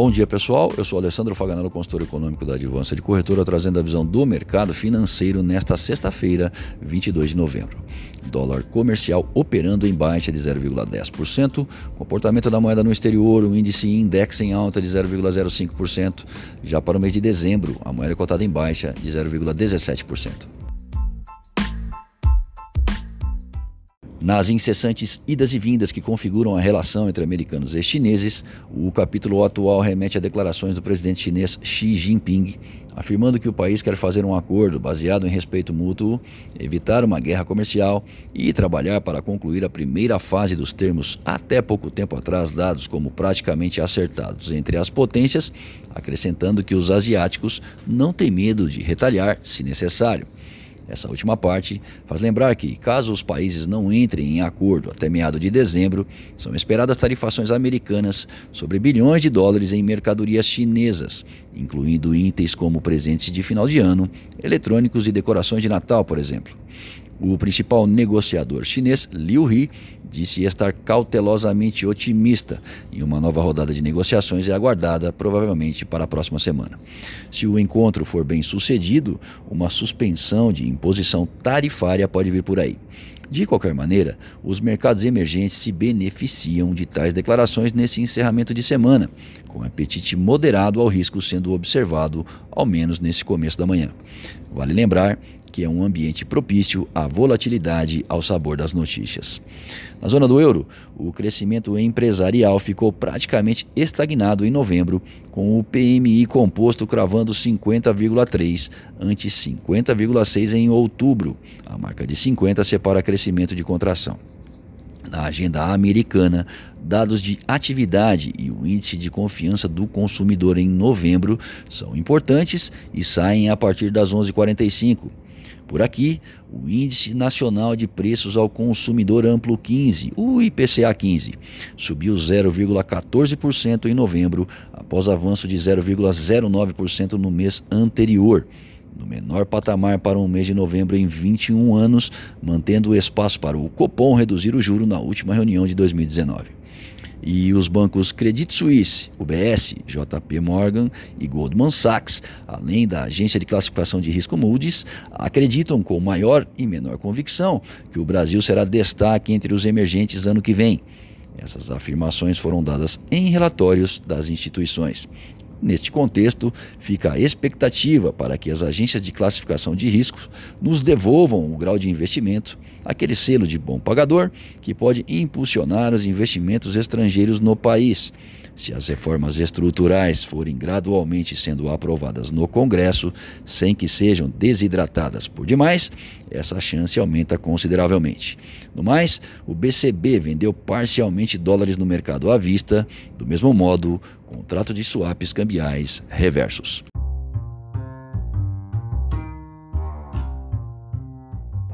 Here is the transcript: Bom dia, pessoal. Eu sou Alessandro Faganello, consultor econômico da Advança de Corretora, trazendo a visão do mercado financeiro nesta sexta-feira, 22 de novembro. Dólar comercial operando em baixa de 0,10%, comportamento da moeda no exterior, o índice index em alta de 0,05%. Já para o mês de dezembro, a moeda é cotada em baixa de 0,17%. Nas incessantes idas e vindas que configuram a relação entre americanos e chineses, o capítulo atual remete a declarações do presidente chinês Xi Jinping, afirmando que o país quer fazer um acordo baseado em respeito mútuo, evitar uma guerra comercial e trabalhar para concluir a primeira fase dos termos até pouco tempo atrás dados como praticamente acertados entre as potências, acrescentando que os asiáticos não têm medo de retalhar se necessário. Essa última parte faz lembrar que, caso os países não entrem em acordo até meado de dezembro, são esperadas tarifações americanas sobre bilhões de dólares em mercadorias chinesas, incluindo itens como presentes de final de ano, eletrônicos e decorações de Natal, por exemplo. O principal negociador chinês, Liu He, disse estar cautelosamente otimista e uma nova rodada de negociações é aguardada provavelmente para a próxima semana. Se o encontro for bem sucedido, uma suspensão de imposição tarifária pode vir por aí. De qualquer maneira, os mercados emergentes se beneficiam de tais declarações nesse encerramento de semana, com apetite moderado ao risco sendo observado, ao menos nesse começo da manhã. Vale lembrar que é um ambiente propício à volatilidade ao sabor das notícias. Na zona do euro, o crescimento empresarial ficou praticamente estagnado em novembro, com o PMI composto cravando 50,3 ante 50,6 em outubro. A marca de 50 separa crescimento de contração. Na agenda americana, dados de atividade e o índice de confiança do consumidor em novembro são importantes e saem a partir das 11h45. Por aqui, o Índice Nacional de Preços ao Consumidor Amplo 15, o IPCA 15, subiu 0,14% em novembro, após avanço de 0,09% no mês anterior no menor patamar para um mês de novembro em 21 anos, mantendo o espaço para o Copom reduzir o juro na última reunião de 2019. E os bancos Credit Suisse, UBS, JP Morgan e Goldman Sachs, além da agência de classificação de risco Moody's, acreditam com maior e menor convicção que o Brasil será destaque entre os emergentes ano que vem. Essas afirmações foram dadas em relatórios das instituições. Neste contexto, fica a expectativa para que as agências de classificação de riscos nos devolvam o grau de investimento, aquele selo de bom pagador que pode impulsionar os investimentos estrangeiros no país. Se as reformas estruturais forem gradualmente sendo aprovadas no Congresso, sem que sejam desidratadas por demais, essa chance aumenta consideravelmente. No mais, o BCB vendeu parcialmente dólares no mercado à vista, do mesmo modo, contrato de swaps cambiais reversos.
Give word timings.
Bom 0.00 0.12
dia, 0.12 0.28
pessoal. 0.28 0.72
Eu 0.78 0.84
sou 0.84 0.96
Alessandro 0.96 1.34
Faganello, 1.34 1.68
consultor 1.68 2.02
econômico 2.02 2.46
da 2.46 2.54
Advança 2.54 2.94
de 2.94 3.02
Corretora, 3.02 3.44
trazendo 3.44 3.80
a 3.80 3.82
visão 3.82 4.06
do 4.06 4.24
mercado 4.24 4.72
financeiro 4.72 5.42
nesta 5.42 5.76
sexta-feira, 5.76 6.52
22 6.80 7.30
de 7.30 7.36
novembro. 7.36 7.76
Dólar 8.30 8.62
comercial 8.62 9.28
operando 9.34 9.88
em 9.88 9.92
baixa 9.92 10.30
de 10.30 10.38
0,10%, 10.38 11.66
comportamento 11.96 12.48
da 12.48 12.60
moeda 12.60 12.84
no 12.84 12.92
exterior, 12.92 13.42
o 13.42 13.56
índice 13.56 13.88
index 13.88 14.40
em 14.40 14.52
alta 14.52 14.80
de 14.80 14.86
0,05%. 14.86 16.24
Já 16.62 16.80
para 16.80 16.96
o 16.96 17.00
mês 17.00 17.12
de 17.12 17.20
dezembro, 17.20 17.76
a 17.84 17.92
moeda 17.92 18.12
é 18.12 18.14
cotada 18.14 18.44
em 18.44 18.48
baixa 18.48 18.94
de 19.02 19.10
0,17%. 19.10 20.57
Nas 24.28 24.50
incessantes 24.50 25.22
idas 25.26 25.54
e 25.54 25.58
vindas 25.58 25.90
que 25.90 26.02
configuram 26.02 26.54
a 26.54 26.60
relação 26.60 27.08
entre 27.08 27.24
americanos 27.24 27.74
e 27.74 27.82
chineses, 27.82 28.44
o 28.70 28.92
capítulo 28.92 29.42
atual 29.42 29.80
remete 29.80 30.18
a 30.18 30.20
declarações 30.20 30.74
do 30.74 30.82
presidente 30.82 31.22
chinês 31.22 31.58
Xi 31.62 31.96
Jinping, 31.96 32.56
afirmando 32.94 33.40
que 33.40 33.48
o 33.48 33.54
país 33.54 33.80
quer 33.80 33.96
fazer 33.96 34.26
um 34.26 34.34
acordo 34.34 34.78
baseado 34.78 35.26
em 35.26 35.30
respeito 35.30 35.72
mútuo, 35.72 36.20
evitar 36.60 37.04
uma 37.04 37.18
guerra 37.18 37.42
comercial 37.42 38.04
e 38.34 38.52
trabalhar 38.52 39.00
para 39.00 39.22
concluir 39.22 39.64
a 39.64 39.70
primeira 39.70 40.18
fase 40.18 40.54
dos 40.54 40.74
termos 40.74 41.18
até 41.24 41.62
pouco 41.62 41.90
tempo 41.90 42.14
atrás 42.14 42.50
dados 42.50 42.86
como 42.86 43.10
praticamente 43.10 43.80
acertados 43.80 44.52
entre 44.52 44.76
as 44.76 44.90
potências, 44.90 45.50
acrescentando 45.94 46.62
que 46.62 46.74
os 46.74 46.90
asiáticos 46.90 47.62
não 47.86 48.12
têm 48.12 48.30
medo 48.30 48.68
de 48.68 48.82
retalhar 48.82 49.38
se 49.42 49.62
necessário. 49.62 50.26
Essa 50.88 51.08
última 51.08 51.36
parte 51.36 51.80
faz 52.06 52.20
lembrar 52.20 52.54
que, 52.56 52.74
caso 52.76 53.12
os 53.12 53.22
países 53.22 53.66
não 53.66 53.92
entrem 53.92 54.38
em 54.38 54.40
acordo 54.40 54.90
até 54.90 55.08
meado 55.08 55.38
de 55.38 55.50
dezembro, 55.50 56.06
são 56.36 56.54
esperadas 56.54 56.96
tarifações 56.96 57.50
americanas 57.50 58.26
sobre 58.50 58.78
bilhões 58.78 59.20
de 59.20 59.28
dólares 59.28 59.72
em 59.72 59.82
mercadorias 59.82 60.46
chinesas, 60.46 61.24
incluindo 61.54 62.14
itens 62.14 62.54
como 62.54 62.80
presentes 62.80 63.32
de 63.32 63.42
final 63.42 63.68
de 63.68 63.78
ano, 63.78 64.08
eletrônicos 64.42 65.06
e 65.06 65.12
decorações 65.12 65.62
de 65.62 65.68
Natal, 65.68 66.04
por 66.04 66.18
exemplo. 66.18 66.56
O 67.20 67.36
principal 67.36 67.86
negociador 67.86 68.64
chinês, 68.64 69.08
Liu 69.12 69.50
He, 69.50 69.68
disse 70.08 70.44
estar 70.44 70.72
cautelosamente 70.72 71.86
otimista 71.86 72.62
e 72.90 73.02
uma 73.02 73.20
nova 73.20 73.42
rodada 73.42 73.74
de 73.74 73.82
negociações 73.82 74.48
é 74.48 74.52
aguardada 74.52 75.12
provavelmente 75.12 75.84
para 75.84 76.04
a 76.04 76.06
próxima 76.06 76.38
semana. 76.38 76.78
Se 77.30 77.46
o 77.46 77.58
encontro 77.58 78.04
for 78.04 78.24
bem 78.24 78.40
sucedido, 78.40 79.20
uma 79.50 79.68
suspensão 79.68 80.52
de 80.52 80.66
imposição 80.66 81.28
tarifária 81.42 82.08
pode 82.08 82.30
vir 82.30 82.42
por 82.42 82.58
aí. 82.58 82.78
De 83.30 83.44
qualquer 83.44 83.74
maneira, 83.74 84.18
os 84.42 84.58
mercados 84.58 85.04
emergentes 85.04 85.56
se 85.56 85.70
beneficiam 85.70 86.72
de 86.72 86.86
tais 86.86 87.12
declarações 87.12 87.72
nesse 87.72 88.00
encerramento 88.00 88.54
de 88.54 88.62
semana, 88.62 89.10
com 89.46 89.62
apetite 89.62 90.16
moderado 90.16 90.80
ao 90.80 90.88
risco 90.88 91.20
sendo 91.20 91.52
observado, 91.52 92.24
ao 92.50 92.64
menos 92.64 93.00
nesse 93.00 93.24
começo 93.24 93.58
da 93.58 93.66
manhã. 93.66 93.90
Vale 94.50 94.72
lembrar 94.72 95.18
que 95.58 95.64
é 95.64 95.68
um 95.68 95.82
ambiente 95.82 96.24
propício 96.24 96.86
à 96.94 97.06
volatilidade 97.06 98.04
ao 98.08 98.22
sabor 98.22 98.56
das 98.56 98.72
notícias. 98.72 99.40
Na 100.00 100.06
zona 100.08 100.28
do 100.28 100.40
euro, 100.40 100.66
o 100.96 101.12
crescimento 101.12 101.76
empresarial 101.76 102.58
ficou 102.60 102.92
praticamente 102.92 103.66
estagnado 103.74 104.46
em 104.46 104.50
novembro, 104.50 105.02
com 105.32 105.58
o 105.58 105.64
PMI 105.64 106.26
composto 106.26 106.86
cravando 106.86 107.32
50,3 107.32 108.70
ante 109.00 109.28
50,6 109.28 110.52
em 110.52 110.70
outubro. 110.70 111.36
A 111.66 111.76
marca 111.76 112.06
de 112.06 112.14
50 112.14 112.62
separa 112.62 113.02
crescimento 113.18 113.52
de 113.52 113.64
contração. 113.64 114.16
Na 115.10 115.24
agenda 115.24 115.64
americana, 115.72 116.46
dados 116.80 117.20
de 117.20 117.38
atividade 117.48 118.32
e 118.38 118.48
o 118.48 118.64
índice 118.64 118.96
de 118.96 119.10
confiança 119.10 119.66
do 119.66 119.88
consumidor 119.88 120.56
em 120.56 120.68
novembro 120.68 121.38
são 121.68 121.96
importantes 121.96 122.70
e 122.94 123.02
saem 123.02 123.50
a 123.50 123.56
partir 123.56 123.90
das 123.90 124.14
11h45. 124.14 125.10
Por 125.66 125.82
aqui, 125.82 126.20
o 126.50 126.68
Índice 126.68 127.12
Nacional 127.12 127.74
de 127.74 127.88
Preços 127.88 128.36
ao 128.36 128.48
Consumidor 128.48 129.26
Amplo 129.26 129.58
15, 129.58 130.12
o 130.16 130.40
IPCA 130.40 130.94
15, 130.94 131.34
subiu 131.76 132.14
0,14% 132.14 133.86
em 133.86 133.94
novembro, 133.94 134.46
após 134.72 135.08
avanço 135.08 135.48
de 135.48 135.56
0,09% 135.56 137.14
no 137.14 137.30
mês 137.30 137.62
anterior 137.70 138.46
no 138.96 139.06
menor 139.06 139.46
patamar 139.46 139.98
para 139.98 140.18
um 140.18 140.28
mês 140.28 140.46
de 140.46 140.54
novembro 140.54 140.96
em 140.96 141.06
21 141.06 141.74
anos, 141.74 142.10
mantendo 142.42 142.90
o 142.90 142.96
espaço 142.96 143.40
para 143.40 143.56
o 143.58 143.68
Copom 143.68 144.14
reduzir 144.14 144.54
o 144.54 144.62
juro 144.62 144.86
na 144.86 144.98
última 144.98 145.34
reunião 145.34 145.66
de 145.66 145.74
2019. 145.74 146.58
E 147.22 147.52
os 147.52 147.66
bancos 147.66 148.12
Credit 148.12 148.52
Suisse, 148.54 149.10
UBS, 149.18 149.74
JP 149.86 150.40
Morgan 150.40 150.88
e 151.18 151.26
Goldman 151.26 151.70
Sachs, 151.70 152.22
além 152.46 152.86
da 152.86 153.04
agência 153.04 153.40
de 153.40 153.46
classificação 153.46 154.00
de 154.00 154.10
risco 154.10 154.36
Moody's, 154.36 154.86
acreditam 155.10 155.82
com 155.82 155.98
maior 155.98 156.46
e 156.56 156.66
menor 156.66 156.96
convicção 156.96 157.60
que 157.92 157.98
o 157.98 158.04
Brasil 158.04 158.40
será 158.40 158.64
destaque 158.64 159.32
entre 159.32 159.52
os 159.52 159.66
emergentes 159.66 160.26
ano 160.26 160.40
que 160.40 160.52
vem. 160.52 160.80
Essas 161.36 161.70
afirmações 161.70 162.38
foram 162.38 162.62
dadas 162.62 162.98
em 163.10 163.28
relatórios 163.30 164.00
das 164.04 164.28
instituições. 164.28 165.08
Neste 165.60 165.90
contexto, 165.90 166.52
fica 166.78 167.12
a 167.12 167.18
expectativa 167.18 168.12
para 168.12 168.38
que 168.38 168.50
as 168.50 168.62
agências 168.62 169.02
de 169.02 169.10
classificação 169.10 169.74
de 169.74 169.88
riscos 169.88 170.30
nos 170.62 170.82
devolvam 170.82 171.52
o 171.52 171.56
grau 171.56 171.78
de 171.78 171.90
investimento, 171.90 172.58
aquele 172.84 173.14
selo 173.14 173.46
de 173.46 173.58
bom 173.58 173.78
pagador 173.78 174.30
que 174.60 174.72
pode 174.72 175.04
impulsionar 175.08 175.92
os 175.92 176.06
investimentos 176.06 176.76
estrangeiros 176.76 177.40
no 177.40 177.56
país. 177.56 178.12
Se 178.58 178.74
as 178.74 178.88
reformas 178.88 179.38
estruturais 179.38 180.24
forem 180.24 180.58
gradualmente 180.58 181.36
sendo 181.36 181.70
aprovadas 181.70 182.32
no 182.32 182.48
Congresso, 182.48 183.12
sem 183.46 183.72
que 183.72 183.86
sejam 183.86 184.28
desidratadas 184.36 185.28
por 185.28 185.46
demais, 185.46 185.92
essa 186.28 186.60
chance 186.60 186.98
aumenta 186.98 187.38
consideravelmente. 187.38 188.36
No 188.74 188.82
mais, 188.82 189.20
o 189.46 189.54
BCB 189.54 190.18
vendeu 190.18 190.52
parcialmente 190.52 191.38
dólares 191.38 191.76
no 191.76 191.86
mercado 191.86 192.32
à 192.32 192.36
vista, 192.36 192.84
do 193.16 193.24
mesmo 193.24 193.54
modo, 193.54 194.02
contrato 194.26 194.74
de 194.74 194.82
swaps 194.82 195.32
cambiais 195.32 196.02
reversos. 196.08 196.82